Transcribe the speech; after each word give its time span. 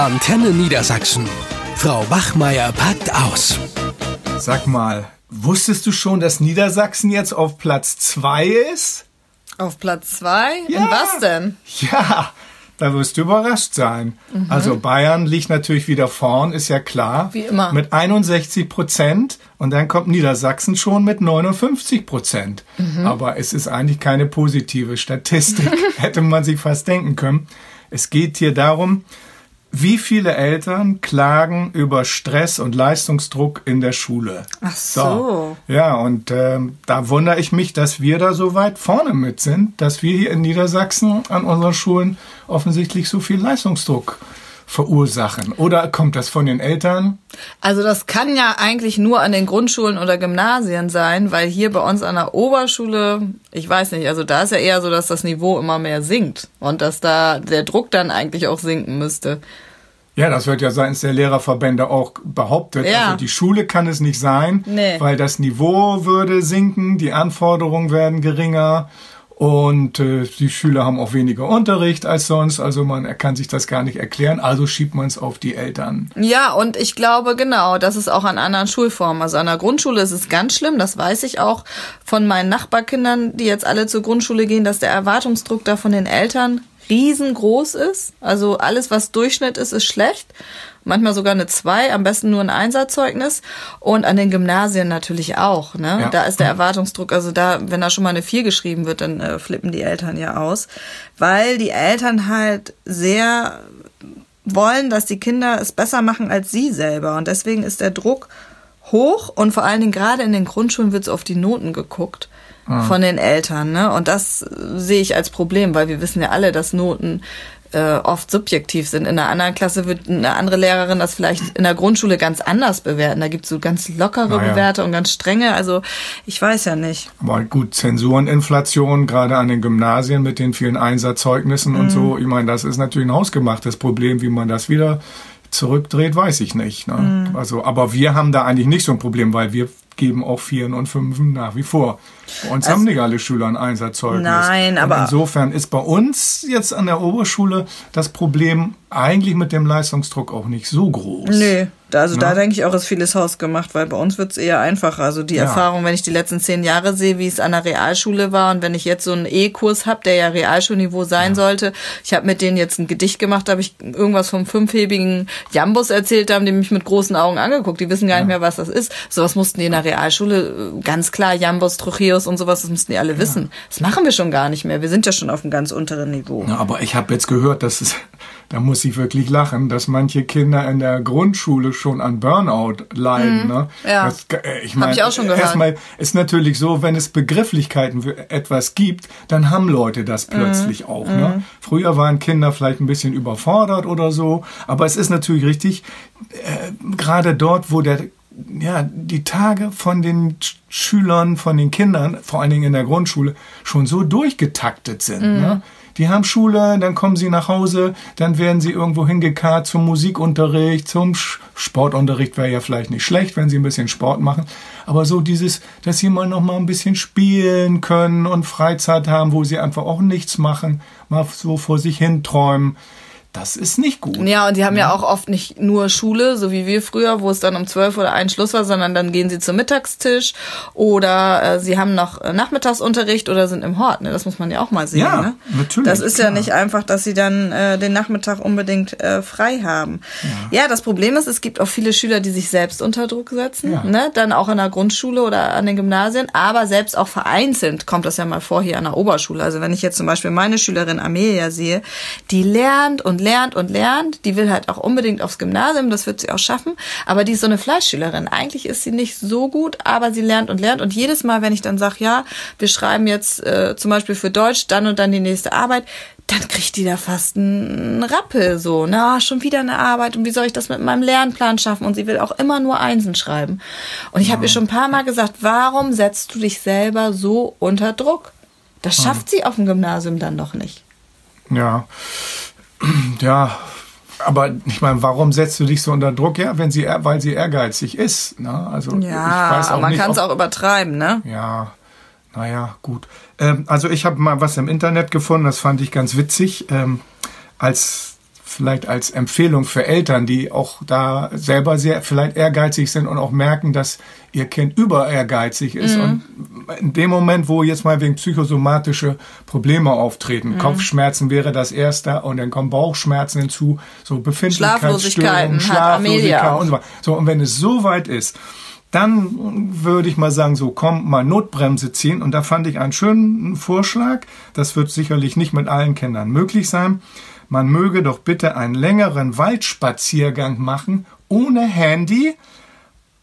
Antenne 0.00 0.52
Niedersachsen. 0.52 1.28
Frau 1.76 2.08
Wachmeier 2.08 2.72
packt 2.72 3.14
aus. 3.14 3.58
Sag 4.38 4.66
mal, 4.66 5.06
wusstest 5.28 5.84
du 5.84 5.92
schon, 5.92 6.20
dass 6.20 6.40
Niedersachsen 6.40 7.10
jetzt 7.10 7.34
auf 7.34 7.58
Platz 7.58 7.98
2 7.98 8.46
ist? 8.72 9.04
Auf 9.58 9.78
Platz 9.78 10.20
2? 10.20 10.52
Ja. 10.68 10.78
In 10.78 10.90
was 10.90 11.18
denn? 11.20 11.56
Ja, 11.92 12.32
da 12.78 12.94
wirst 12.94 13.18
du 13.18 13.20
überrascht 13.20 13.74
sein. 13.74 14.16
Also 14.48 14.78
Bayern 14.78 15.26
liegt 15.26 15.50
natürlich 15.50 15.86
wieder 15.86 16.08
vorn, 16.08 16.54
ist 16.54 16.68
ja 16.68 16.80
klar. 16.80 17.28
Wie 17.34 17.40
immer. 17.40 17.70
Mit 17.74 17.92
61 17.92 18.70
Prozent 18.70 19.38
und 19.58 19.68
dann 19.68 19.86
kommt 19.86 20.08
Niedersachsen 20.08 20.76
schon 20.76 21.04
mit 21.04 21.20
59 21.20 22.06
Prozent. 22.06 22.64
Aber 23.04 23.36
es 23.36 23.52
ist 23.52 23.68
eigentlich 23.68 24.00
keine 24.00 24.24
positive 24.24 24.96
Statistik, 24.96 25.70
hätte 25.98 26.22
man 26.22 26.42
sich 26.42 26.58
fast 26.58 26.88
denken 26.88 27.16
können. 27.16 27.48
Es 27.90 28.08
geht 28.08 28.38
hier 28.38 28.54
darum, 28.54 29.04
wie 29.72 29.98
viele 29.98 30.34
Eltern 30.34 31.00
klagen 31.00 31.70
über 31.72 32.04
Stress 32.04 32.58
und 32.58 32.74
Leistungsdruck 32.74 33.62
in 33.64 33.80
der 33.80 33.92
Schule? 33.92 34.44
Ach 34.60 34.76
so. 34.76 35.56
Ja, 35.68 35.94
und 35.94 36.30
ähm, 36.30 36.78
da 36.86 37.08
wundere 37.08 37.38
ich 37.38 37.52
mich, 37.52 37.72
dass 37.72 38.00
wir 38.00 38.18
da 38.18 38.32
so 38.32 38.54
weit 38.54 38.78
vorne 38.78 39.14
mit 39.14 39.40
sind, 39.40 39.80
dass 39.80 40.02
wir 40.02 40.16
hier 40.16 40.30
in 40.32 40.40
Niedersachsen 40.40 41.22
an 41.28 41.44
unseren 41.44 41.74
Schulen 41.74 42.18
offensichtlich 42.48 43.08
so 43.08 43.20
viel 43.20 43.40
Leistungsdruck 43.40 44.18
verursachen. 44.70 45.52
Oder 45.56 45.88
kommt 45.88 46.14
das 46.14 46.28
von 46.28 46.46
den 46.46 46.60
Eltern? 46.60 47.18
Also 47.60 47.82
das 47.82 48.06
kann 48.06 48.36
ja 48.36 48.54
eigentlich 48.56 48.98
nur 48.98 49.20
an 49.20 49.32
den 49.32 49.44
Grundschulen 49.44 49.98
oder 49.98 50.16
Gymnasien 50.16 50.88
sein, 50.90 51.32
weil 51.32 51.48
hier 51.48 51.72
bei 51.72 51.80
uns 51.80 52.04
an 52.04 52.14
der 52.14 52.34
Oberschule, 52.34 53.20
ich 53.50 53.68
weiß 53.68 53.90
nicht, 53.90 54.06
also 54.06 54.22
da 54.22 54.42
ist 54.42 54.52
ja 54.52 54.58
eher 54.58 54.80
so, 54.80 54.88
dass 54.88 55.08
das 55.08 55.24
Niveau 55.24 55.58
immer 55.58 55.80
mehr 55.80 56.02
sinkt 56.02 56.48
und 56.60 56.82
dass 56.82 57.00
da 57.00 57.40
der 57.40 57.64
Druck 57.64 57.90
dann 57.90 58.12
eigentlich 58.12 58.46
auch 58.46 58.60
sinken 58.60 58.96
müsste. 58.98 59.40
Ja, 60.14 60.30
das 60.30 60.46
wird 60.46 60.60
ja 60.60 60.70
seitens 60.70 61.00
der 61.00 61.14
Lehrerverbände 61.14 61.90
auch 61.90 62.12
behauptet. 62.22 62.86
Ja. 62.86 63.06
Also 63.06 63.16
die 63.16 63.28
Schule 63.28 63.66
kann 63.66 63.88
es 63.88 63.98
nicht 63.98 64.20
sein, 64.20 64.62
Nee. 64.66 65.00
weil 65.00 65.16
das 65.16 65.40
Niveau 65.40 66.04
würde 66.04 66.42
sinken, 66.42 66.96
die 66.96 67.12
Anforderungen 67.12 67.90
werden 67.90 68.20
geringer 68.20 68.88
und 69.40 69.98
äh, 70.00 70.28
die 70.38 70.50
Schüler 70.50 70.84
haben 70.84 71.00
auch 71.00 71.14
weniger 71.14 71.48
Unterricht 71.48 72.04
als 72.04 72.26
sonst. 72.26 72.60
Also 72.60 72.84
man 72.84 73.16
kann 73.16 73.36
sich 73.36 73.48
das 73.48 73.66
gar 73.66 73.82
nicht 73.82 73.96
erklären. 73.96 74.38
Also 74.38 74.66
schiebt 74.66 74.94
man 74.94 75.06
es 75.06 75.16
auf 75.16 75.38
die 75.38 75.54
Eltern. 75.54 76.10
Ja, 76.14 76.52
und 76.52 76.76
ich 76.76 76.94
glaube 76.94 77.36
genau, 77.36 77.78
das 77.78 77.96
ist 77.96 78.10
auch 78.10 78.24
an 78.24 78.36
anderen 78.36 78.66
Schulformen. 78.66 79.22
Also 79.22 79.38
an 79.38 79.46
der 79.46 79.56
Grundschule 79.56 80.02
ist 80.02 80.10
es 80.10 80.28
ganz 80.28 80.56
schlimm, 80.56 80.78
das 80.78 80.98
weiß 80.98 81.22
ich 81.22 81.40
auch 81.40 81.64
von 82.04 82.26
meinen 82.26 82.50
Nachbarkindern, 82.50 83.34
die 83.34 83.46
jetzt 83.46 83.66
alle 83.66 83.86
zur 83.86 84.02
Grundschule 84.02 84.44
gehen, 84.44 84.62
dass 84.62 84.78
der 84.78 84.90
Erwartungsdruck 84.90 85.64
da 85.64 85.78
von 85.78 85.92
den 85.92 86.04
Eltern 86.04 86.60
riesengroß 86.90 87.76
ist. 87.76 88.12
Also 88.20 88.58
alles, 88.58 88.90
was 88.90 89.12
Durchschnitt 89.12 89.56
ist, 89.56 89.72
ist 89.72 89.84
schlecht. 89.84 90.26
Manchmal 90.84 91.14
sogar 91.14 91.32
eine 91.32 91.46
2, 91.46 91.92
am 91.92 92.04
besten 92.04 92.30
nur 92.30 92.40
ein 92.40 92.50
Einserzeugnis. 92.50 93.42
Und 93.80 94.04
an 94.04 94.16
den 94.16 94.30
Gymnasien 94.30 94.88
natürlich 94.88 95.38
auch. 95.38 95.74
Ne? 95.74 95.98
Ja. 96.00 96.08
Da 96.10 96.24
ist 96.24 96.40
der 96.40 96.48
Erwartungsdruck, 96.48 97.12
also 97.12 97.32
da, 97.32 97.60
wenn 97.62 97.80
da 97.80 97.90
schon 97.90 98.04
mal 98.04 98.10
eine 98.10 98.22
4 98.22 98.42
geschrieben 98.42 98.86
wird, 98.86 99.00
dann 99.00 99.20
äh, 99.20 99.38
flippen 99.38 99.72
die 99.72 99.82
Eltern 99.82 100.16
ja 100.16 100.36
aus. 100.36 100.68
Weil 101.16 101.58
die 101.58 101.70
Eltern 101.70 102.28
halt 102.28 102.74
sehr 102.84 103.60
wollen, 104.44 104.90
dass 104.90 105.06
die 105.06 105.20
Kinder 105.20 105.60
es 105.60 105.72
besser 105.72 106.02
machen 106.02 106.30
als 106.30 106.50
sie 106.50 106.72
selber. 106.72 107.16
Und 107.16 107.28
deswegen 107.28 107.62
ist 107.62 107.80
der 107.80 107.90
Druck 107.90 108.28
hoch 108.90 109.28
und 109.28 109.52
vor 109.52 109.62
allen 109.62 109.80
Dingen 109.80 109.92
gerade 109.92 110.22
in 110.22 110.32
den 110.32 110.44
Grundschulen 110.44 110.92
wird 110.92 111.04
so 111.04 111.12
auf 111.12 111.24
die 111.24 111.36
Noten 111.36 111.72
geguckt 111.72 112.28
von 112.86 113.00
den 113.00 113.18
Eltern. 113.18 113.72
Ne? 113.72 113.92
Und 113.92 114.08
das 114.08 114.38
sehe 114.38 115.00
ich 115.00 115.16
als 115.16 115.30
Problem, 115.30 115.74
weil 115.74 115.88
wir 115.88 116.00
wissen 116.00 116.22
ja 116.22 116.28
alle, 116.28 116.52
dass 116.52 116.72
Noten 116.72 117.22
äh, 117.72 117.98
oft 117.98 118.30
subjektiv 118.30 118.88
sind. 118.88 119.06
In 119.06 119.18
einer 119.18 119.28
anderen 119.28 119.54
Klasse 119.54 119.86
wird 119.86 120.08
eine 120.08 120.34
andere 120.34 120.56
Lehrerin 120.56 120.98
das 120.98 121.14
vielleicht 121.14 121.56
in 121.56 121.64
der 121.64 121.74
Grundschule 121.74 122.18
ganz 122.18 122.40
anders 122.40 122.80
bewerten. 122.80 123.20
Da 123.20 123.28
gibt 123.28 123.44
es 123.44 123.50
so 123.50 123.58
ganz 123.58 123.88
lockere 123.88 124.28
Naja. 124.28 124.52
Bewerte 124.52 124.84
und 124.84 124.92
ganz 124.92 125.12
strenge. 125.12 125.54
Also 125.54 125.82
ich 126.26 126.40
weiß 126.40 126.64
ja 126.64 126.76
nicht. 126.76 127.10
Aber 127.20 127.42
gut, 127.44 127.74
Zensureninflation, 127.74 129.06
gerade 129.06 129.36
an 129.36 129.48
den 129.48 129.60
Gymnasien 129.60 130.22
mit 130.22 130.38
den 130.38 130.52
vielen 130.52 130.76
Einserzeugnissen 130.76 131.76
und 131.76 131.90
so. 131.90 132.18
Ich 132.18 132.26
meine, 132.26 132.46
das 132.46 132.64
ist 132.64 132.76
natürlich 132.76 133.08
ein 133.08 133.14
hausgemachtes 133.14 133.76
Problem. 133.76 134.20
Wie 134.20 134.30
man 134.30 134.48
das 134.48 134.68
wieder 134.68 135.00
zurückdreht, 135.50 136.14
weiß 136.14 136.40
ich 136.40 136.54
nicht. 136.54 136.88
Ne? 136.88 137.30
Also, 137.34 137.64
aber 137.64 137.92
wir 137.92 138.14
haben 138.14 138.32
da 138.32 138.44
eigentlich 138.44 138.66
nicht 138.66 138.84
so 138.84 138.92
ein 138.92 138.98
Problem, 138.98 139.32
weil 139.32 139.52
wir 139.52 139.68
geben 139.96 140.24
auch 140.24 140.40
Vieren 140.40 140.72
und 140.74 140.86
Fünfen 140.88 141.32
nach 141.32 141.54
wie 141.56 141.62
vor. 141.62 141.98
Bei 142.44 142.50
uns 142.50 142.68
haben 142.68 142.84
nicht 142.84 143.00
alle 143.00 143.18
Schüler 143.18 143.46
ein 143.46 143.56
Einserzeugnis. 143.56 144.22
Nein, 144.22 144.78
aber- 144.78 144.96
Und 144.96 145.02
insofern 145.02 145.52
ist 145.52 145.66
bei 145.68 145.78
uns 145.78 146.46
jetzt 146.48 146.72
an 146.72 146.86
der 146.86 147.00
Oberschule 147.00 147.66
das 147.92 148.08
Problem 148.08 148.74
eigentlich 148.88 149.34
mit 149.34 149.52
dem 149.52 149.66
Leistungsdruck 149.66 150.32
auch 150.32 150.46
nicht 150.46 150.66
so 150.68 150.90
groß. 150.90 151.28
Nö, 151.30 151.66
da- 151.90 152.00
also 152.00 152.16
da 152.16 152.30
Ne? 152.30 152.34
denke 152.36 152.54
ich 152.54 152.64
auch, 152.64 152.74
ist 152.74 152.86
vieles 152.86 153.14
hausgemacht, 153.14 153.72
weil 153.74 153.86
bei 153.86 153.96
uns 153.96 154.16
wird's 154.18 154.36
eher 154.36 154.58
einfacher. 154.60 155.02
Also 155.04 155.22
die 155.24 155.36
Ja. 155.36 155.44
Erfahrung, 155.44 155.84
wenn 155.84 155.94
ich 155.94 156.02
die 156.02 156.10
letzten 156.10 156.40
zehn 156.40 156.62
Jahre 156.64 156.96
sehe, 156.96 157.18
wie 157.18 157.26
es 157.28 157.38
an 157.40 157.52
der 157.52 157.64
Realschule 157.64 158.32
war 158.32 158.52
und 158.52 158.62
wenn 158.62 158.74
ich 158.74 158.84
jetzt 158.84 159.04
so 159.04 159.12
einen 159.12 159.26
E-Kurs 159.28 159.86
habe, 159.86 160.00
der 160.04 160.14
ja 160.14 160.28
Realschulniveau 160.28 161.04
sein 161.04 161.34
sollte, 161.36 161.72
ich 162.04 162.14
habe 162.14 162.26
mit 162.26 162.42
denen 162.42 162.56
jetzt 162.56 162.78
ein 162.78 162.86
Gedicht 162.88 163.18
gemacht, 163.18 163.46
da 163.48 163.52
habe 163.52 163.60
ich 163.60 163.74
irgendwas 163.80 164.30
vom 164.30 164.44
fünfhebigen 164.46 165.28
Jambus 165.52 165.90
erzählt, 165.90 166.30
da 166.30 166.34
haben 166.34 166.46
die 166.46 166.52
mich 166.52 166.70
mit 166.70 166.84
großen 166.84 167.14
Augen 167.16 167.38
angeguckt. 167.38 167.80
Die 167.80 167.90
wissen 167.90 168.08
gar 168.08 168.18
nicht 168.18 168.28
mehr, 168.28 168.40
was 168.40 168.56
das 168.56 168.68
ist. 168.68 168.92
Sowas 169.08 169.34
mussten 169.36 169.60
die 169.60 169.66
in 169.66 169.72
der 169.72 169.79
Realschule 169.84 170.72
äh, 170.78 170.80
ganz 170.82 171.12
klar, 171.12 171.34
Jambus, 171.34 171.76
Trocheus 171.76 172.26
und 172.26 172.36
sowas, 172.38 172.62
das 172.62 172.70
mussten 172.70 172.92
die 172.92 172.98
alle 172.98 173.18
wissen. 173.18 173.50
Das 173.68 173.80
machen 173.80 174.04
wir 174.04 174.12
schon 174.12 174.30
gar 174.30 174.48
nicht 174.48 174.64
mehr. 174.64 174.82
Wir 174.82 174.88
sind 174.88 175.06
ja 175.06 175.12
schon 175.12 175.30
auf 175.30 175.42
einem 175.44 175.50
ganz 175.50 175.72
unteren 175.72 176.10
Niveau. 176.10 176.44
Ja, 176.48 176.56
aber 176.58 176.80
ich 176.82 176.94
habe 176.94 177.12
jetzt 177.12 177.26
gehört, 177.28 177.62
dass 177.62 177.80
es, 177.80 177.94
da 178.48 178.60
muss 178.60 178.84
ich 178.84 178.96
wirklich 178.96 179.30
lachen, 179.30 179.68
dass 179.68 179.88
manche 179.88 180.24
Kinder 180.24 180.68
in 180.68 180.78
der 180.78 181.00
Grundschule 181.00 181.72
schon 181.72 182.00
an 182.00 182.20
Burnout 182.20 182.84
leiden. 182.94 183.48
Ne? 183.48 183.68
Mhm. 183.84 183.88
Ja. 183.90 184.04
Das, 184.06 184.26
äh, 184.32 184.60
ich 184.64 184.74
mein, 184.76 184.92
ich 184.92 185.02
auch 185.02 185.12
schon 185.12 185.24
gehört. 185.26 185.40
Erstmal 185.42 185.76
ist 185.98 186.14
natürlich 186.14 186.58
so, 186.58 186.82
wenn 186.82 186.96
es 186.96 187.08
Begrifflichkeiten 187.08 188.02
für 188.02 188.30
etwas 188.30 188.74
gibt, 188.74 189.08
dann 189.28 189.50
haben 189.50 189.68
Leute 189.68 190.04
das 190.04 190.28
Mhm. 190.28 190.32
plötzlich 190.34 190.84
auch. 190.86 191.06
Ne? 191.06 191.42
Früher 191.60 191.96
waren 191.96 192.18
Kinder 192.18 192.52
vielleicht 192.52 192.80
ein 192.80 192.86
bisschen 192.86 193.12
überfordert 193.12 193.86
oder 193.86 194.10
so, 194.12 194.44
aber 194.66 194.84
es 194.86 194.96
ist 194.96 195.10
natürlich 195.10 195.44
richtig, 195.44 195.82
äh, 196.30 196.72
gerade 196.96 197.34
dort, 197.34 197.70
wo 197.70 197.80
der 197.80 198.00
ja, 198.60 198.82
die 198.90 199.24
Tage 199.24 199.70
von 199.72 200.02
den 200.02 200.36
Sch- 200.38 200.54
Schülern, 200.68 201.36
von 201.36 201.56
den 201.56 201.70
Kindern, 201.70 202.18
vor 202.22 202.40
allen 202.40 202.50
Dingen 202.50 202.64
in 202.64 202.72
der 202.72 202.84
Grundschule, 202.84 203.34
schon 203.64 203.86
so 203.86 204.02
durchgetaktet 204.04 205.02
sind. 205.02 205.22
Ne? 205.40 205.62
Die 205.96 206.08
haben 206.08 206.22
Schule, 206.22 206.78
dann 206.78 206.94
kommen 206.94 207.16
sie 207.16 207.28
nach 207.28 207.48
Hause, 207.48 207.94
dann 208.16 208.38
werden 208.38 208.60
sie 208.60 208.70
irgendwo 208.70 209.06
hingekarrt 209.06 209.66
zum 209.66 209.84
Musikunterricht, 209.84 210.86
zum 210.86 211.12
Sch- 211.12 211.38
Sportunterricht 211.56 212.36
wäre 212.36 212.48
ja 212.48 212.60
vielleicht 212.60 212.90
nicht 212.90 213.04
schlecht, 213.04 213.36
wenn 213.36 213.50
sie 213.50 213.58
ein 213.58 213.64
bisschen 213.64 213.88
Sport 213.88 214.20
machen. 214.20 214.44
Aber 214.86 215.04
so 215.04 215.20
dieses, 215.20 215.60
dass 215.82 215.98
sie 215.98 216.08
mal 216.08 216.28
noch 216.28 216.40
mal 216.40 216.56
ein 216.56 216.66
bisschen 216.66 216.94
spielen 216.94 217.80
können 217.80 218.26
und 218.26 218.44
Freizeit 218.46 219.08
haben, 219.08 219.32
wo 219.32 219.42
sie 219.44 219.58
einfach 219.58 219.82
auch 219.82 220.00
nichts 220.00 220.38
machen, 220.38 220.80
mal 221.08 221.26
so 221.30 221.56
vor 221.56 221.78
sich 221.78 221.98
hin 221.98 222.22
träumen, 222.22 222.76
das 223.32 223.54
ist 223.56 223.78
nicht 223.78 224.00
gut. 224.00 224.18
Ja, 224.26 224.48
und 224.48 224.56
die 224.56 224.64
haben 224.64 224.76
ja 224.76 224.92
auch 224.92 225.02
oft 225.04 225.28
nicht 225.28 225.60
nur 225.60 225.88
Schule, 225.88 226.36
so 226.36 226.50
wie 226.50 226.66
wir 226.66 226.82
früher, 226.82 227.20
wo 227.20 227.30
es 227.30 227.38
dann 227.38 227.54
um 227.54 227.66
zwölf 227.66 227.96
oder 227.96 228.12
ein 228.12 228.28
Schluss 228.28 228.54
war, 228.54 228.64
sondern 228.64 228.92
dann 228.94 229.12
gehen 229.12 229.30
sie 229.30 229.38
zum 229.38 229.54
Mittagstisch 229.56 230.32
oder 230.74 231.42
äh, 231.42 231.60
sie 231.60 231.78
haben 231.78 231.94
noch 231.94 232.20
äh, 232.20 232.32
Nachmittagsunterricht 232.32 233.28
oder 233.28 233.46
sind 233.46 233.62
im 233.62 233.78
Hort. 233.78 234.00
Ne? 234.00 234.10
Das 234.10 234.24
muss 234.24 234.38
man 234.38 234.50
ja 234.50 234.60
auch 234.60 234.72
mal 234.72 234.86
sehen. 234.88 235.00
Ja, 235.00 235.20
ne? 235.22 235.34
natürlich, 235.56 235.88
Das 235.88 236.00
ist 236.00 236.18
ja 236.18 236.24
klar. 236.26 236.38
nicht 236.38 236.52
einfach, 236.52 236.82
dass 236.82 237.04
sie 237.04 237.14
dann 237.14 237.52
äh, 237.52 237.78
den 237.78 237.92
Nachmittag 237.92 238.40
unbedingt 238.44 239.00
äh, 239.00 239.22
frei 239.22 239.60
haben. 239.62 240.00
Ja. 240.50 240.66
das 240.68 240.82
Problem 240.82 241.16
ist, 241.16 241.28
es 241.28 241.40
gibt 241.40 241.60
auch 241.60 241.68
viele 241.68 241.92
Schüler, 241.92 242.20
die 242.20 242.30
sich 242.30 242.48
selbst 242.50 242.82
unter 242.82 243.06
Druck 243.06 243.30
setzen, 243.30 243.72
Ja. 243.72 243.84
ne? 243.84 244.10
dann 244.14 244.32
auch 244.32 244.48
in 244.48 244.56
der 244.56 244.70
Grundschule 244.70 245.22
oder 245.22 245.52
an 245.52 245.66
den 245.66 245.76
Gymnasien, 245.76 246.26
aber 246.32 246.66
selbst 246.66 246.96
auch 246.98 247.08
vereinzelt 247.08 247.86
kommt 247.86 248.06
das 248.06 248.16
ja 248.16 248.24
mal 248.24 248.40
vor 248.40 248.62
hier 248.62 248.76
an 248.78 248.84
der 248.84 248.96
Oberschule. 248.96 249.42
Also 249.44 249.60
wenn 249.60 249.72
ich 249.72 249.82
jetzt 249.82 249.96
zum 249.96 250.06
Beispiel 250.06 250.30
meine 250.32 250.58
Schülerin 250.58 250.98
Amelia 250.98 251.50
sehe, 251.50 251.82
die 252.30 252.42
lernt 252.42 253.02
und 253.02 253.19
lernt 253.20 253.54
und 253.54 253.70
lernt, 253.70 254.24
die 254.24 254.36
will 254.36 254.50
halt 254.50 254.68
auch 254.68 254.78
unbedingt 254.78 255.22
aufs 255.22 255.38
Gymnasium, 255.38 255.90
das 255.90 256.06
wird 256.06 256.20
sie 256.20 256.30
auch 256.30 256.38
schaffen, 256.38 256.76
aber 257.06 257.24
die 257.24 257.32
ist 257.32 257.40
so 257.40 257.46
eine 257.46 257.58
Fleischschülerin. 257.58 258.28
Eigentlich 258.28 258.66
ist 258.66 258.82
sie 258.82 258.92
nicht 258.92 259.18
so 259.18 259.48
gut, 259.48 259.78
aber 259.84 260.12
sie 260.12 260.22
lernt 260.22 260.50
und 260.50 260.60
lernt 260.60 260.82
und 260.82 260.94
jedes 260.94 261.22
Mal, 261.24 261.42
wenn 261.42 261.52
ich 261.52 261.62
dann 261.62 261.78
sage, 261.78 261.96
ja, 261.98 262.24
wir 262.58 262.68
schreiben 262.68 263.06
jetzt 263.06 263.44
äh, 263.46 263.76
zum 263.76 263.90
Beispiel 263.90 264.14
für 264.14 264.30
Deutsch 264.30 264.66
dann 264.66 264.86
und 264.86 264.98
dann 264.98 265.12
die 265.12 265.20
nächste 265.20 265.52
Arbeit, 265.52 265.84
dann 266.30 266.46
kriegt 266.46 266.76
die 266.76 266.84
da 266.84 266.96
fast 266.96 267.36
einen 267.36 268.02
Rappel 268.04 268.58
so, 268.58 268.86
na, 268.86 269.20
schon 269.20 269.42
wieder 269.42 269.60
eine 269.60 269.78
Arbeit 269.78 270.16
und 270.16 270.24
wie 270.24 270.30
soll 270.30 270.46
ich 270.46 270.52
das 270.52 270.68
mit 270.68 270.80
meinem 270.80 271.02
Lernplan 271.02 271.58
schaffen? 271.58 271.86
Und 271.86 271.94
sie 271.94 272.06
will 272.06 272.18
auch 272.18 272.32
immer 272.32 272.60
nur 272.60 272.78
Einsen 272.78 273.14
schreiben. 273.14 273.60
Und 274.12 274.20
ich 274.20 274.30
habe 274.30 274.44
ihr 274.44 274.48
schon 274.48 274.64
ein 274.64 274.68
paar 274.68 274.88
Mal 274.88 275.02
gesagt, 275.02 275.34
warum 275.40 275.92
setzt 275.92 276.34
du 276.34 276.38
dich 276.38 276.60
selber 276.60 277.12
so 277.12 277.56
unter 277.58 277.92
Druck? 277.92 278.32
Das 278.82 278.96
schafft 278.96 279.28
sie 279.28 279.44
auf 279.44 279.56
dem 279.56 279.66
Gymnasium 279.66 280.18
dann 280.18 280.38
doch 280.38 280.54
nicht. 280.54 280.82
Ja. 281.50 281.86
Ja. 283.20 283.58
Aber 284.26 284.50
ich 284.66 284.82
meine, 284.82 285.02
warum 285.02 285.32
setzt 285.32 285.58
du 285.60 285.64
dich 285.64 285.80
so 285.80 285.92
unter 285.92 286.12
Druck? 286.12 286.36
Ja, 286.36 286.58
wenn 286.58 286.70
sie, 286.70 286.86
weil 286.86 287.22
sie 287.22 287.32
ehrgeizig 287.32 287.96
ist. 287.96 288.38
Ne? 288.38 288.50
Also 288.50 288.98
ich 288.98 289.06
weiß 289.06 289.70
auch 289.70 289.80
man 289.80 289.96
kann 289.96 290.10
es 290.10 290.18
auch 290.18 290.30
übertreiben, 290.30 290.98
ne? 290.98 291.22
Ja, 291.24 291.72
naja, 292.34 292.76
gut. 292.82 293.08
Ähm, 293.38 293.64
also 293.66 293.88
ich 293.88 294.04
habe 294.04 294.20
mal 294.20 294.40
was 294.40 294.56
im 294.58 294.68
Internet 294.68 295.10
gefunden, 295.10 295.46
das 295.46 295.58
fand 295.58 295.80
ich 295.80 295.90
ganz 295.90 296.16
witzig. 296.16 296.66
Ähm, 296.70 297.00
als 297.58 298.10
vielleicht 298.44 298.88
als 298.88 299.10
Empfehlung 299.10 299.64
für 299.64 299.86
Eltern, 299.86 300.26
die 300.26 300.50
auch 300.50 300.82
da 300.84 301.30
selber 301.32 301.78
sehr 301.78 302.02
vielleicht 302.02 302.36
ehrgeizig 302.36 302.90
sind 302.90 303.06
und 303.06 303.16
auch 303.16 303.30
merken, 303.30 303.72
dass 303.72 303.98
ihr 304.32 304.46
Kind 304.46 304.76
über 304.76 305.08
ehrgeizig 305.08 305.76
ist. 305.76 305.96
Mhm. 305.96 306.02
Und 306.02 306.22
in 306.78 306.92
dem 306.92 307.10
Moment, 307.10 307.48
wo 307.48 307.62
jetzt 307.62 307.84
mal 307.84 308.00
wegen 308.00 308.14
psychosomatische 308.14 309.16
Probleme 309.46 309.92
auftreten, 309.92 310.50
mhm. 310.50 310.58
Kopfschmerzen 310.58 311.30
wäre 311.30 311.52
das 311.52 311.72
erste 311.72 312.22
und 312.22 312.36
dann 312.36 312.50
kommen 312.50 312.70
Bauchschmerzen 312.70 313.40
hinzu, 313.40 313.78
so 314.04 314.20
Befindlichkeitsstörungen, 314.20 315.60
Schlaflosigkeit 315.60 316.60
und 316.60 316.66
so 316.66 316.72
weiter. 316.72 316.84
So, 317.02 317.16
und 317.16 317.26
wenn 317.26 317.40
es 317.40 317.56
so 317.56 317.84
weit 317.84 318.08
ist, 318.08 318.38
dann 318.90 319.28
würde 319.84 320.08
ich 320.08 320.16
mal 320.16 320.32
sagen, 320.32 320.56
so 320.56 320.70
komm, 320.70 321.08
mal 321.08 321.24
Notbremse 321.24 321.92
ziehen. 321.92 322.22
Und 322.22 322.32
da 322.32 322.42
fand 322.42 322.66
ich 322.66 322.80
einen 322.80 322.90
schönen 322.90 323.54
Vorschlag. 323.54 324.22
Das 324.52 324.74
wird 324.74 324.90
sicherlich 324.90 325.36
nicht 325.36 325.52
mit 325.52 325.68
allen 325.68 325.94
Kindern 325.94 326.30
möglich 326.30 326.68
sein 326.68 327.00
man 327.50 327.68
möge 327.68 328.02
doch 328.02 328.20
bitte 328.20 328.56
einen 328.56 328.74
längeren 328.74 329.36
Waldspaziergang 329.36 330.58
machen 330.58 331.04
ohne 331.28 331.66
Handy 331.66 332.36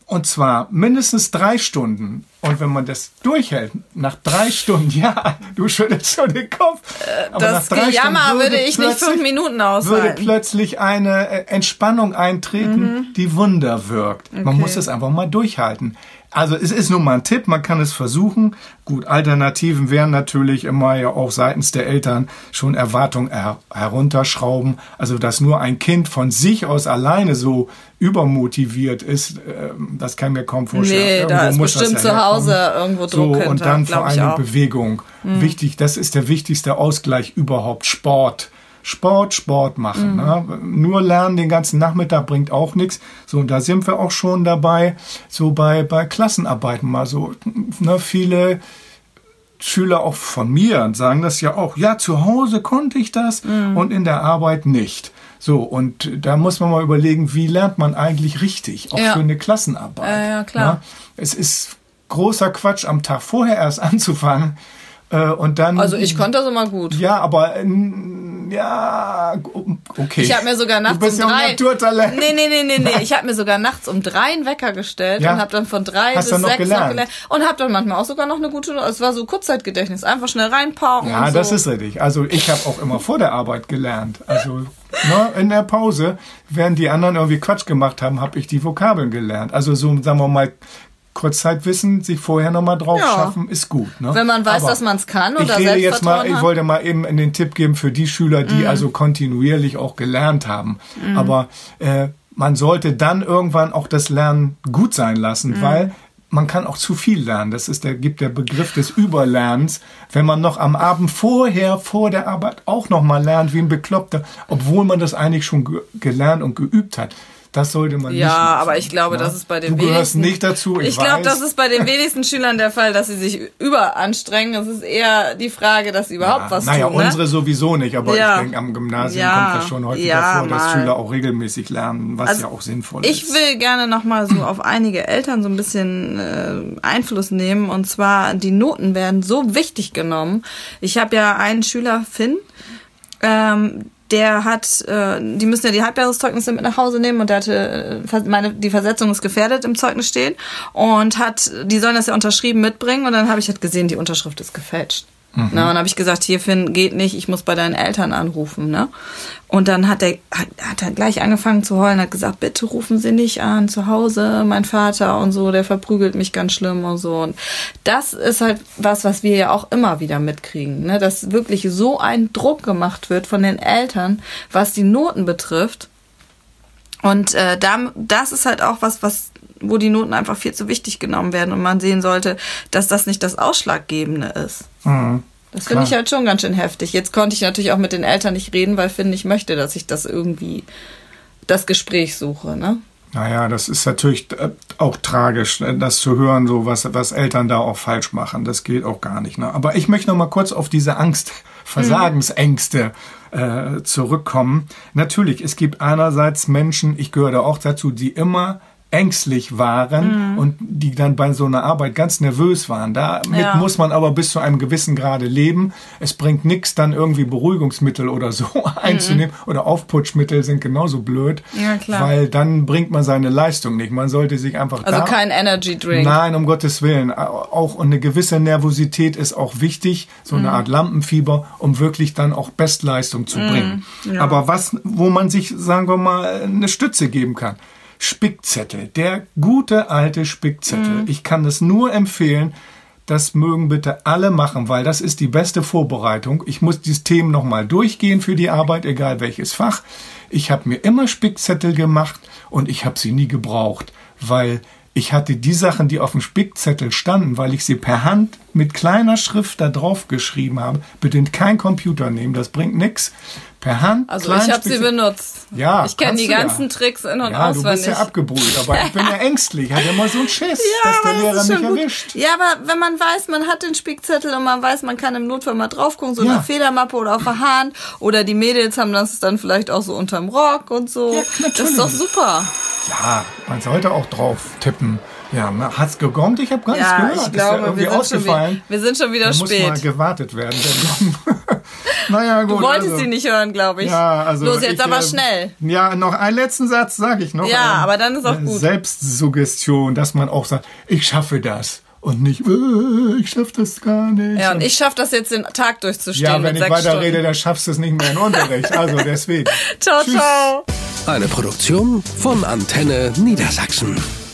und 0.07 0.25
zwar 0.25 0.69
mindestens 0.71 1.31
drei 1.31 1.57
Stunden. 1.57 2.25
Und 2.39 2.61
wenn 2.61 2.69
man 2.69 2.85
das 2.85 3.11
durchhält, 3.23 3.73
nach 3.93 4.15
drei 4.15 4.51
Stunden, 4.51 4.89
ja, 4.97 5.37
du 5.55 5.67
schüttelst 5.67 6.15
schon 6.15 6.33
den 6.33 6.49
Kopf. 6.49 6.81
Äh, 7.05 7.27
aber 7.29 7.39
das 7.39 7.69
nach 7.69 7.77
drei 7.77 7.89
Gejammer 7.89 8.19
Stunden 8.19 8.39
würde, 8.39 8.51
würde 8.51 8.63
ich 8.63 8.79
nicht 8.79 8.99
fünf 8.99 9.21
Minuten 9.21 9.59
aushalten. 9.59 10.07
Würde 10.07 10.21
plötzlich 10.21 10.79
eine 10.79 11.29
äh, 11.29 11.45
Entspannung 11.47 12.15
eintreten, 12.15 12.93
mhm. 12.93 13.13
die 13.17 13.35
Wunder 13.35 13.89
wirkt. 13.89 14.29
Okay. 14.31 14.43
Man 14.43 14.57
muss 14.57 14.77
es 14.77 14.87
einfach 14.87 15.09
mal 15.09 15.27
durchhalten. 15.27 15.97
Also 16.29 16.55
es 16.55 16.71
ist 16.71 16.89
nur 16.89 16.99
mal 16.99 17.15
ein 17.15 17.23
Tipp, 17.23 17.47
man 17.47 17.61
kann 17.61 17.79
es 17.79 17.93
versuchen. 17.93 18.55
Gut, 18.83 19.07
Alternativen 19.07 19.89
wären 19.89 20.11
natürlich 20.11 20.65
immer 20.65 20.95
ja 20.95 21.09
auch 21.09 21.31
seitens 21.31 21.71
der 21.71 21.87
Eltern 21.87 22.27
schon 22.51 22.75
Erwartungen 22.75 23.29
her 23.31 23.57
herunterschrauben. 23.73 24.77
Also 24.97 25.17
dass 25.17 25.39
nur 25.39 25.61
ein 25.61 25.79
Kind 25.79 26.09
von 26.09 26.29
sich 26.29 26.65
aus 26.65 26.85
alleine 26.85 27.33
so 27.33 27.69
übermotiviert 27.99 29.03
ist, 29.03 29.37
äh, 29.37 29.71
das 29.97 30.17
kann 30.17 30.33
mir 30.33 30.43
kaum 30.43 30.67
vorstellen. 30.67 31.01
Nee, 31.01 31.17
irgendwo 31.19 31.35
da 31.35 31.47
ist 31.47 31.57
bestimmt 31.57 31.93
ja 31.93 31.99
zu 31.99 32.25
Hause 32.25 32.73
irgendwo 32.75 33.05
Druck 33.05 33.11
so, 33.11 33.33
hinter, 33.35 33.49
Und 33.49 33.61
dann 33.61 33.85
vor 33.85 34.05
allem 34.05 34.35
Bewegung. 34.35 35.01
Mhm. 35.23 35.41
Wichtig, 35.41 35.77
das 35.77 35.97
ist 35.97 36.13
der 36.13 36.27
wichtigste 36.27 36.77
Ausgleich 36.77 37.33
überhaupt, 37.35 37.85
Sport. 37.85 38.51
Sport, 38.87 39.33
Sport 39.33 39.77
machen. 39.77 40.11
Mhm. 40.11 40.15
Ne? 40.15 40.59
Nur 40.63 41.01
lernen 41.01 41.35
den 41.35 41.49
ganzen 41.49 41.77
Nachmittag 41.77 42.25
bringt 42.25 42.51
auch 42.51 42.73
nichts. 42.73 43.01
So, 43.25 43.39
und 43.39 43.51
da 43.51 43.59
sind 43.59 43.85
wir 43.85 43.99
auch 43.99 44.11
schon 44.11 44.45
dabei, 44.45 44.95
so 45.27 45.51
bei, 45.51 45.83
bei 45.83 46.05
Klassenarbeiten 46.05 46.89
mal 46.89 47.05
so, 47.05 47.33
ne, 47.79 47.99
viele 47.99 48.61
Schüler 49.59 50.01
auch 50.01 50.13
von 50.13 50.49
mir 50.49 50.89
sagen 50.93 51.21
das 51.21 51.41
ja 51.41 51.55
auch, 51.55 51.75
ja, 51.75 51.97
zu 51.97 52.23
Hause 52.23 52.61
konnte 52.61 52.97
ich 52.97 53.11
das 53.11 53.43
mhm. 53.43 53.75
und 53.75 53.91
in 53.91 54.05
der 54.05 54.21
Arbeit 54.21 54.65
nicht. 54.65 55.11
So, 55.37 55.63
und 55.63 56.09
da 56.25 56.37
muss 56.37 56.61
man 56.61 56.71
mal 56.71 56.81
überlegen, 56.81 57.33
wie 57.33 57.47
lernt 57.47 57.77
man 57.77 57.93
eigentlich 57.93 58.41
richtig, 58.41 58.93
auch 58.93 58.99
ja. 58.99 59.11
für 59.11 59.19
eine 59.19 59.35
Klassenarbeit. 59.35 60.07
Ja, 60.07 60.29
ja 60.29 60.43
klar. 60.45 60.73
Ne? 60.75 60.79
Es 61.17 61.33
ist 61.33 61.75
großer 62.07 62.51
Quatsch, 62.51 62.85
am 62.85 63.03
Tag 63.03 63.21
vorher 63.21 63.57
erst 63.57 63.79
anzufangen, 63.81 64.57
äh, 65.09 65.29
und 65.29 65.59
dann. 65.59 65.79
Also 65.79 65.95
ich 65.95 66.17
konnte 66.17 66.37
das 66.39 66.47
immer 66.47 66.67
gut. 66.67 66.95
Ja, 66.95 67.19
aber 67.19 67.55
ja, 68.49 69.35
okay. 69.97 70.21
Ich 70.21 70.35
habe 70.35 70.45
mir 70.45 70.55
sogar 70.55 70.79
nachts 70.79 70.99
du 70.99 71.05
bist 71.05 71.23
um 71.23 71.29
drei. 71.29 71.55
Ja 71.55 72.11
nee, 72.11 72.33
nee, 72.33 72.47
nee, 72.49 72.63
nee, 72.63 72.79
nee. 72.79 72.91
Ich 73.01 73.13
habe 73.13 73.25
mir 73.25 73.33
sogar 73.33 73.57
nachts 73.57 73.87
um 73.87 74.01
drei 74.01 74.33
einen 74.33 74.45
Wecker 74.45 74.73
gestellt 74.73 75.21
ja? 75.21 75.33
und 75.33 75.39
habe 75.39 75.51
dann 75.51 75.65
von 75.65 75.83
drei 75.83 76.15
Hast 76.15 76.29
bis 76.29 76.41
sechs 76.41 76.57
gelernt? 76.57 76.81
noch 76.81 76.89
gelernt. 76.89 77.09
Und 77.29 77.43
habe 77.43 77.57
dann 77.57 77.71
manchmal 77.71 77.99
auch 77.99 78.05
sogar 78.05 78.25
noch 78.25 78.37
eine 78.37 78.49
gute. 78.49 78.73
Es 78.73 78.99
war 79.01 79.13
so 79.13 79.25
Kurzzeitgedächtnis. 79.25 80.03
Einfach 80.03 80.27
schnell 80.27 80.49
reinpauken. 80.49 81.09
Ja, 81.09 81.27
so. 81.27 81.33
das 81.33 81.51
ist 81.51 81.67
richtig. 81.67 82.01
Also 82.01 82.25
ich 82.25 82.49
habe 82.49 82.59
auch 82.65 82.81
immer 82.81 82.99
vor 82.99 83.17
der 83.17 83.31
Arbeit 83.31 83.67
gelernt. 83.67 84.19
Also 84.27 84.59
ne, 84.59 85.29
in 85.37 85.49
der 85.49 85.63
Pause, 85.63 86.17
während 86.49 86.79
die 86.79 86.89
anderen 86.89 87.15
irgendwie 87.15 87.39
Quatsch 87.39 87.65
gemacht 87.65 88.01
haben, 88.01 88.21
habe 88.21 88.39
ich 88.39 88.47
die 88.47 88.63
Vokabeln 88.63 89.11
gelernt. 89.11 89.53
Also 89.53 89.75
so, 89.75 90.01
sagen 90.01 90.19
wir 90.19 90.27
mal, 90.27 90.53
Kurzzeitwissen 91.17 92.01
sich 92.01 92.19
vorher 92.19 92.51
nochmal 92.51 92.77
drauf 92.77 92.99
ja. 92.99 93.07
schaffen, 93.07 93.49
ist 93.49 93.69
gut. 93.69 93.89
Ne? 93.99 94.13
Wenn 94.13 94.27
man 94.27 94.45
weiß, 94.45 94.61
Aber 94.61 94.69
dass 94.69 94.81
man 94.81 94.97
es 94.97 95.07
kann 95.07 95.35
oder 95.35 95.59
ich 95.59 95.67
rede 95.67 95.79
jetzt 95.79 96.03
mal, 96.03 96.27
Ich 96.27 96.41
wollte 96.41 96.61
mal 96.61 96.85
eben 96.85 97.03
den 97.17 97.33
Tipp 97.33 97.55
geben 97.55 97.73
für 97.73 97.91
die 97.91 98.07
Schüler, 98.07 98.43
die 98.43 98.61
mhm. 98.61 98.67
also 98.67 98.89
kontinuierlich 98.89 99.77
auch 99.77 99.95
gelernt 99.95 100.47
haben. 100.47 100.77
Mhm. 101.03 101.17
Aber 101.17 101.47
äh, 101.79 102.09
man 102.35 102.55
sollte 102.55 102.93
dann 102.93 103.23
irgendwann 103.23 103.73
auch 103.73 103.87
das 103.87 104.09
Lernen 104.09 104.57
gut 104.71 104.93
sein 104.93 105.15
lassen, 105.15 105.57
mhm. 105.57 105.61
weil 105.63 105.91
man 106.29 106.45
kann 106.45 106.67
auch 106.67 106.77
zu 106.77 106.93
viel 106.93 107.23
lernen. 107.23 107.49
Das 107.49 107.67
ist 107.67 107.83
der, 107.83 107.95
gibt 107.95 108.21
der 108.21 108.29
Begriff 108.29 108.73
des 108.73 108.91
Überlernens. 108.91 109.81
Wenn 110.11 110.27
man 110.27 110.39
noch 110.39 110.59
am 110.59 110.75
Abend 110.75 111.09
vorher, 111.09 111.79
vor 111.79 112.11
der 112.11 112.27
Arbeit 112.27 112.61
auch 112.65 112.89
noch 112.89 113.01
mal 113.01 113.23
lernt, 113.23 113.55
wie 113.55 113.59
ein 113.59 113.69
Bekloppter, 113.69 114.21
obwohl 114.47 114.85
man 114.85 114.99
das 114.99 115.15
eigentlich 115.15 115.47
schon 115.47 115.65
ge 115.65 115.81
gelernt 115.99 116.43
und 116.43 116.55
geübt 116.55 116.99
hat 116.99 117.15
das 117.57 117.71
sollte 117.71 117.97
man 117.97 118.13
ja, 118.13 118.27
nicht. 118.27 118.35
Ja, 118.35 118.55
aber 118.55 118.77
ich 118.77 118.89
glaube, 118.89 119.15
ja? 119.15 119.23
das 119.23 119.35
ist 119.35 119.47
bei 119.47 119.59
den 119.59 119.75
du 119.75 119.77
wenigsten. 119.77 119.87
Du 119.87 119.93
gehörst 119.93 120.15
nicht 120.15 120.43
dazu. 120.43 120.79
Ich, 120.79 120.89
ich 120.89 120.97
glaube, 120.97 121.23
das 121.23 121.41
ist 121.41 121.55
bei 121.55 121.67
den 121.67 121.87
wenigsten 121.87 122.23
Schülern 122.23 122.57
der 122.57 122.71
Fall, 122.71 122.93
dass 122.93 123.07
sie 123.07 123.15
sich 123.15 123.41
überanstrengen. 123.59 124.53
Es 124.61 124.67
ist 124.67 124.83
eher 124.83 125.35
die 125.35 125.49
Frage, 125.49 125.91
dass 125.91 126.09
sie 126.09 126.15
überhaupt 126.15 126.45
ja, 126.45 126.51
was 126.51 126.65
naja, 126.65 126.85
tun. 126.85 126.95
Naja, 126.95 127.03
ne? 127.03 127.05
unsere 127.07 127.27
sowieso 127.27 127.75
nicht, 127.75 127.97
aber 127.97 128.15
ja. 128.15 128.35
ich 128.35 128.41
denke, 128.41 128.57
am 128.57 128.73
Gymnasium 128.73 129.27
kommt 129.27 129.55
das 129.55 129.67
schon 129.67 129.85
häufiger 129.85 130.33
vor, 130.39 130.47
dass. 130.47 130.67
Schüler 130.71 130.95
auch 130.97 131.11
regelmäßig 131.11 131.69
lernen, 131.69 132.17
was 132.17 132.29
also, 132.29 132.41
ja 132.43 132.47
auch 132.49 132.61
sinnvoll 132.61 133.05
ist. 133.05 133.09
Ich 133.09 133.33
will 133.33 133.57
gerne 133.57 133.87
nochmal 133.87 134.27
so 134.27 134.43
auf 134.43 134.59
einige 134.59 135.07
Eltern 135.07 135.41
so 135.41 135.49
ein 135.49 135.55
bisschen 135.55 136.19
äh, 136.19 136.85
Einfluss 136.85 137.31
nehmen. 137.31 137.69
Und 137.69 137.85
zwar, 137.85 138.33
die 138.33 138.51
Noten 138.51 138.93
werden 138.95 139.23
so 139.23 139.55
wichtig 139.55 139.93
genommen. 139.93 140.43
Ich 140.81 140.97
habe 140.97 141.15
ja 141.15 141.37
einen 141.37 141.63
Schüler, 141.63 142.05
Finn, 142.09 142.37
ähm, 143.21 143.85
der 144.11 144.43
hat, 144.43 144.81
äh, 144.87 145.19
die 145.21 145.45
müssen 145.45 145.65
ja 145.65 145.71
die 145.71 145.83
Halbjahreszeugnisse 145.83 146.51
mit 146.51 146.61
nach 146.61 146.77
Hause 146.77 146.99
nehmen 146.99 147.21
und 147.21 147.29
der 147.29 147.37
hatte, 147.37 148.03
äh, 148.11 148.19
meine, 148.25 148.53
die 148.53 148.69
Versetzung 148.69 149.11
ist 149.11 149.21
gefährdet 149.21 149.65
im 149.65 149.75
Zeugnis 149.75 150.07
stehen 150.07 150.35
und 150.73 151.17
hat, 151.17 151.51
die 151.65 151.79
sollen 151.79 151.95
das 151.95 152.07
ja 152.07 152.13
unterschrieben 152.13 152.61
mitbringen 152.61 153.05
und 153.05 153.13
dann 153.13 153.29
habe 153.29 153.39
ich 153.39 153.47
halt 153.47 153.61
gesehen, 153.61 153.87
die 153.87 153.95
Unterschrift 153.95 154.39
ist 154.39 154.53
gefälscht. 154.53 155.05
Mhm. 155.37 155.51
Na, 155.53 155.69
und 155.69 155.77
habe 155.77 155.87
ich 155.87 155.95
gesagt, 155.95 156.23
hier 156.23 156.39
Finn, 156.39 156.73
geht 156.73 156.95
nicht, 156.95 157.15
ich 157.15 157.27
muss 157.27 157.43
bei 157.43 157.53
deinen 157.53 157.75
Eltern 157.75 158.11
anrufen. 158.11 158.71
Ne? 158.71 158.87
Und 159.47 159.67
dann 159.67 159.87
hat 159.87 160.01
er 160.01 160.17
hat, 160.31 160.47
hat 160.59 160.81
er 160.81 160.89
gleich 160.89 161.21
angefangen 161.21 161.61
zu 161.61 161.77
heulen, 161.77 162.01
hat 162.01 162.09
gesagt, 162.09 162.39
bitte 162.39 162.65
rufen 162.65 162.97
Sie 162.97 163.11
nicht 163.11 163.43
an, 163.43 163.69
zu 163.69 163.85
Hause, 163.85 164.43
mein 164.47 164.65
Vater 164.65 165.19
und 165.19 165.31
so, 165.31 165.51
der 165.51 165.63
verprügelt 165.63 166.15
mich 166.15 166.33
ganz 166.33 166.53
schlimm 166.53 166.83
und 166.85 166.97
so. 166.97 167.21
Und 167.21 167.37
das 167.83 168.13
ist 168.13 168.41
halt 168.41 168.59
was, 168.77 169.03
was 169.03 169.21
wir 169.21 169.35
ja 169.35 169.51
auch 169.51 169.69
immer 169.69 169.99
wieder 169.99 170.17
mitkriegen, 170.17 170.83
ne? 170.83 170.97
dass 170.97 171.31
wirklich 171.31 171.67
so 171.69 171.99
ein 171.99 172.33
Druck 172.33 172.63
gemacht 172.63 173.11
wird 173.11 173.27
von 173.27 173.43
den 173.43 173.59
Eltern, 173.59 174.23
was 174.51 174.73
die 174.73 174.83
Noten 174.83 175.25
betrifft. 175.25 175.87
Und 177.03 177.35
äh, 177.35 177.59
da, 177.59 177.91
das 177.93 178.31
ist 178.31 178.47
halt 178.47 178.63
auch 178.63 178.77
was, 178.79 179.03
was 179.03 179.29
wo 179.61 179.77
die 179.77 179.89
Noten 179.89 180.13
einfach 180.13 180.37
viel 180.37 180.53
zu 180.53 180.67
wichtig 180.67 180.99
genommen 180.99 181.33
werden 181.33 181.51
und 181.51 181.61
man 181.61 181.79
sehen 181.79 182.01
sollte, 182.01 182.37
dass 182.71 182.87
das 182.87 183.05
nicht 183.05 183.23
das 183.23 183.37
Ausschlaggebende 183.37 184.27
ist. 184.27 184.65
Mhm. 184.83 185.23
Das 185.51 185.67
finde 185.67 185.83
ich 185.83 185.93
halt 185.93 186.09
schon 186.09 186.25
ganz 186.25 186.41
schön 186.41 186.53
heftig. 186.53 186.93
Jetzt 186.93 187.13
konnte 187.13 187.33
ich 187.33 187.41
natürlich 187.41 187.71
auch 187.71 187.77
mit 187.77 187.93
den 187.93 188.03
Eltern 188.03 188.33
nicht 188.33 188.53
reden, 188.53 188.77
weil 188.77 188.89
Finn 188.89 189.09
nicht 189.09 189.25
möchte, 189.25 189.55
dass 189.55 189.75
ich 189.75 189.87
das 189.87 190.05
irgendwie 190.05 190.63
das 191.47 191.65
Gespräch 191.65 192.17
suche, 192.17 192.57
ne? 192.57 192.77
Naja, 193.13 193.47
das 193.47 193.69
ist 193.69 193.85
natürlich 193.85 194.27
äh, 194.33 194.49
auch 194.77 194.97
tragisch, 194.97 195.61
äh, 195.61 195.75
das 195.77 195.97
zu 195.97 196.17
hören, 196.17 196.45
so 196.45 196.65
was, 196.65 196.93
was 196.93 197.13
Eltern 197.13 197.47
da 197.47 197.57
auch 197.57 197.77
falsch 197.77 198.11
machen. 198.13 198.43
Das 198.43 198.63
geht 198.63 198.83
auch 198.83 199.01
gar 199.01 199.21
nicht. 199.21 199.37
Ne? 199.37 199.53
Aber 199.53 199.75
ich 199.75 199.87
möchte 199.87 200.09
noch 200.09 200.17
mal 200.17 200.27
kurz 200.27 200.51
auf 200.51 200.69
diese 200.69 200.97
Angst, 200.97 201.31
Versagensängste 201.63 202.91
äh, 203.31 203.81
zurückkommen. 203.83 204.67
Natürlich, 204.93 205.41
es 205.41 205.55
gibt 205.55 205.81
einerseits 205.81 206.47
Menschen, 206.47 206.99
ich 206.99 207.11
gehöre 207.11 207.31
da 207.31 207.39
auch 207.39 207.57
dazu, 207.57 207.91
die 207.91 208.09
immer 208.09 208.61
ängstlich 208.89 209.57
waren 209.57 210.31
mhm. 210.33 210.37
und 210.37 210.55
die 210.59 210.95
dann 210.95 211.17
bei 211.17 211.33
so 211.33 211.45
einer 211.45 211.63
Arbeit 211.63 211.93
ganz 211.93 212.21
nervös 212.21 212.69
waren. 212.69 212.93
Damit 212.93 213.37
ja. 213.37 213.55
muss 213.55 213.77
man 213.77 213.91
aber 213.91 214.11
bis 214.11 214.31
zu 214.31 214.39
einem 214.39 214.59
gewissen 214.59 214.95
Grade 214.95 215.25
leben. 215.25 215.73
Es 215.99 216.13
bringt 216.13 216.45
nichts, 216.45 216.73
dann 216.73 216.93
irgendwie 216.93 217.25
Beruhigungsmittel 217.25 218.07
oder 218.07 218.31
so 218.31 218.45
einzunehmen 218.81 219.31
mhm. 219.31 219.51
oder 219.51 219.67
Aufputschmittel 219.67 220.41
sind 220.43 220.61
genauso 220.61 221.01
blöd, 221.01 221.43
ja, 221.53 221.77
weil 221.99 222.29
dann 222.29 222.65
bringt 222.65 222.89
man 222.89 223.03
seine 223.03 223.27
Leistung 223.29 223.75
nicht. 223.75 223.91
Man 223.91 224.07
sollte 224.07 224.37
sich 224.37 224.57
einfach 224.57 224.85
also 224.85 225.03
kein 225.03 225.31
Energy 225.31 225.77
Drink. 225.77 226.05
Nein, 226.05 226.33
um 226.35 226.45
Gottes 226.45 226.81
Willen. 226.81 227.11
Auch 227.11 227.79
eine 227.79 227.99
gewisse 227.99 228.39
Nervosität 228.39 229.17
ist 229.17 229.33
auch 229.33 229.59
wichtig, 229.59 230.07
so 230.23 230.37
eine 230.37 230.47
mhm. 230.47 230.53
Art 230.53 230.67
Lampenfieber, 230.69 231.45
um 231.59 231.79
wirklich 231.79 232.13
dann 232.13 232.31
auch 232.31 232.51
Bestleistung 232.51 233.27
zu 233.27 233.39
bringen. 233.39 233.83
Mhm. 234.05 234.13
Ja. 234.13 234.21
Aber 234.21 234.47
was, 234.47 234.77
wo 234.83 235.09
man 235.09 235.29
sich, 235.29 235.53
sagen 235.57 235.89
wir 235.89 235.97
mal, 235.97 236.41
eine 236.43 236.69
Stütze 236.69 237.09
geben 237.09 237.35
kann 237.35 237.57
Spickzettel, 237.99 238.87
der 238.87 239.27
gute 239.39 239.89
alte 239.89 240.25
Spickzettel. 240.25 241.01
Mhm. 241.01 241.07
Ich 241.07 241.23
kann 241.23 241.45
es 241.45 241.61
nur 241.61 241.93
empfehlen. 241.93 242.53
Das 243.05 243.33
mögen 243.33 243.69
bitte 243.69 244.05
alle 244.05 244.31
machen, 244.31 244.67
weil 244.67 244.83
das 244.83 244.99
ist 244.99 245.21
die 245.21 245.29
beste 245.29 245.63
Vorbereitung. 245.63 246.43
Ich 246.45 246.61
muss 246.61 246.81
dieses 246.81 247.05
Thema 247.05 247.31
nochmal 247.31 247.65
durchgehen 247.65 248.19
für 248.19 248.35
die 248.35 248.49
Arbeit, 248.49 248.85
egal 248.85 249.21
welches 249.21 249.53
Fach. 249.53 249.81
Ich 250.29 250.51
habe 250.51 250.67
mir 250.67 250.75
immer 250.75 251.07
Spickzettel 251.07 251.73
gemacht 251.73 252.19
und 252.49 252.67
ich 252.67 252.83
habe 252.83 252.99
sie 252.99 253.13
nie 253.13 253.29
gebraucht, 253.29 253.93
weil 254.19 254.61
ich 254.97 255.13
hatte 255.13 255.35
die 255.35 255.53
Sachen, 255.53 255.87
die 255.87 255.99
auf 255.99 256.11
dem 256.13 256.21
Spickzettel 256.21 256.91
standen, 256.91 257.37
weil 257.37 257.53
ich 257.53 257.63
sie 257.63 257.75
per 257.75 258.03
Hand 258.03 258.37
mit 258.53 258.73
kleiner 258.73 259.15
Schrift 259.15 259.61
da 259.61 259.69
drauf 259.69 260.07
geschrieben 260.07 260.59
habe. 260.59 260.81
Bitte 260.99 261.23
kein 261.25 261.59
Computer 261.59 262.09
nehmen, 262.09 262.33
das 262.33 262.49
bringt 262.49 262.75
nichts. 262.75 263.11
Per 263.59 263.81
Hand. 263.81 264.09
Also 264.09 264.33
ich 264.35 264.51
habe 264.51 264.61
sie 264.67 264.77
benutzt. 264.77 265.47
Ja, 265.55 265.83
Ich 265.85 265.97
kenne 265.97 266.15
die 266.17 266.27
du 266.27 266.31
ja. 266.31 266.39
ganzen 266.41 266.69
Tricks 266.69 267.05
in- 267.05 267.21
und 267.21 267.31
Ja, 267.31 267.51
du 267.51 267.59
auswendig. 267.59 267.71
bist 267.73 267.87
ja 267.87 267.93
abgebrüht, 267.97 268.57
aber 268.59 268.79
ich 268.85 268.93
bin 268.93 269.03
ja 269.05 269.15
ängstlich. 269.17 269.71
Hat 269.73 269.83
immer 269.89 270.07
so 270.07 270.19
einen 270.19 270.29
Schiss, 270.29 270.59
Ja, 270.83 270.91
dass 270.91 271.01
der 271.01 271.11
aber 271.11 271.19
Lehrer 271.21 271.43
mich 271.43 271.57
gut. 271.69 271.77
erwischt. 271.79 272.15
Ja, 272.15 272.29
aber 272.35 272.67
wenn 272.67 272.77
man 272.79 272.99
weiß, 272.99 273.27
man 273.29 273.47
hat 273.47 273.63
den 273.63 273.73
Spickzettel 273.75 274.33
und 274.33 274.43
man 274.43 274.61
weiß, 274.61 274.83
man 274.83 274.95
kann 274.95 275.15
im 275.15 275.25
Notfall 275.27 275.55
mal 275.55 275.67
drauf 275.67 275.97
gucken, 275.97 276.13
so 276.15 276.23
Ja. 276.23 276.33
eine 276.33 276.43
Federmappe 276.43 276.95
oder 276.95 277.15
auf 277.15 277.23
der 277.23 277.39
Hand. 277.39 277.75
Oder 277.99 278.23
die 278.23 278.35
Mädels 278.35 278.77
haben 278.77 278.93
das 278.93 279.19
dann 279.19 279.37
vielleicht 279.39 279.69
auch 279.71 279.81
so 279.81 279.95
unterm 279.95 280.29
Rock 280.29 280.69
und 280.71 280.89
so. 280.89 281.13
Ja, 281.13 281.21
das 281.39 281.59
ist 281.71 281.77
doch 281.79 281.85
natürlich. 281.89 281.97
super. 282.11 282.43
Ja, 282.89 283.25
man 283.47 283.61
sollte 283.61 283.91
auch 283.91 284.05
drauf 284.07 284.37
tippen. 284.59 284.99
Ja, 285.33 285.51
man 285.51 285.77
hat's 285.77 285.97
gegongt? 285.97 286.39
Ich 286.39 286.51
habe 286.53 286.63
gar 286.63 286.75
nichts 286.75 286.89
Ja, 286.89 286.97
gehört. 286.99 287.15
ich 287.15 287.21
Ist 287.21 287.25
ja 287.27 287.31
glaube, 287.49 287.57
irgendwie 287.65 287.81
wir 287.81 287.89
sind, 287.89 287.91
wieder, 287.91 287.99
ausgefallen. 287.99 288.61
wir 288.69 288.79
sind 288.79 288.97
schon 288.97 289.11
wieder 289.13 289.23
Da 289.25 289.29
muss 289.31 289.39
mal 289.41 289.47
spät. 289.47 289.81
gewartet 289.81 290.35
werden. 290.35 290.57
naja, 292.09 292.43
gut. 292.43 292.51
Du 292.51 292.61
wolltest 292.61 292.85
also. 292.91 292.97
sie 293.03 293.07
nicht 293.07 293.27
hören, 293.27 293.51
glaube 293.51 293.83
ich. 293.83 293.91
Ja, 293.91 294.23
also 294.23 294.45
Los, 294.45 294.61
jetzt 294.61 294.73
ich, 294.75 294.83
aber 294.83 294.99
äh, 294.99 295.03
schnell. 295.03 295.51
Ja, 295.59 295.95
noch 295.95 296.13
einen 296.13 296.35
letzten 296.37 296.69
Satz 296.69 296.95
sage 296.95 297.23
ich 297.25 297.33
noch. 297.33 297.43
Ähm, 297.45 297.51
Ja, 297.51 297.73
aber 297.75 297.97
dann 297.97 298.15
ist 298.15 298.25
auch 298.25 298.39
gut. 298.39 298.59
Selbstsuggestion, 298.59 299.95
dass 299.95 300.13
man 300.13 300.29
auch 300.29 300.45
sagt, 300.45 300.65
ich 300.87 301.05
schaffe 301.07 301.41
das 301.41 301.81
und 302.01 302.21
nicht, 302.21 302.41
äh, 302.47 303.19
ich 303.19 303.29
schaffe 303.29 303.51
das 303.57 303.81
gar 303.81 304.11
nicht. 304.11 304.39
Ja, 304.41 304.51
und 304.53 304.61
ich 304.61 304.73
schaffe 304.75 304.95
das 304.95 305.11
jetzt 305.11 305.31
den 305.31 305.43
Tag 305.43 305.81
durchzustehen 305.81 306.25
ja, 306.25 306.37
mit 306.37 306.49
wenn 306.49 306.55
ich 306.55 306.61
sechs 306.61 306.71
weiter 306.71 306.81
Stunden. 306.89 307.05
rede, 307.05 307.21
dann 307.23 307.33
schaffst 307.35 307.67
du 307.67 307.71
es 307.71 307.77
nicht 307.77 307.93
mehr 307.93 308.11
in 308.11 308.17
Unterricht. 308.17 308.71
Also 308.71 308.97
deswegen. 308.97 309.49
Ciao, 309.79 310.03
Tschüss. 310.03 310.13
ciao. 310.13 310.65
Eine 311.05 311.27
Produktion 311.27 312.03
von 312.03 312.43
Antenne 312.43 313.13
Niedersachsen. 313.17 314.26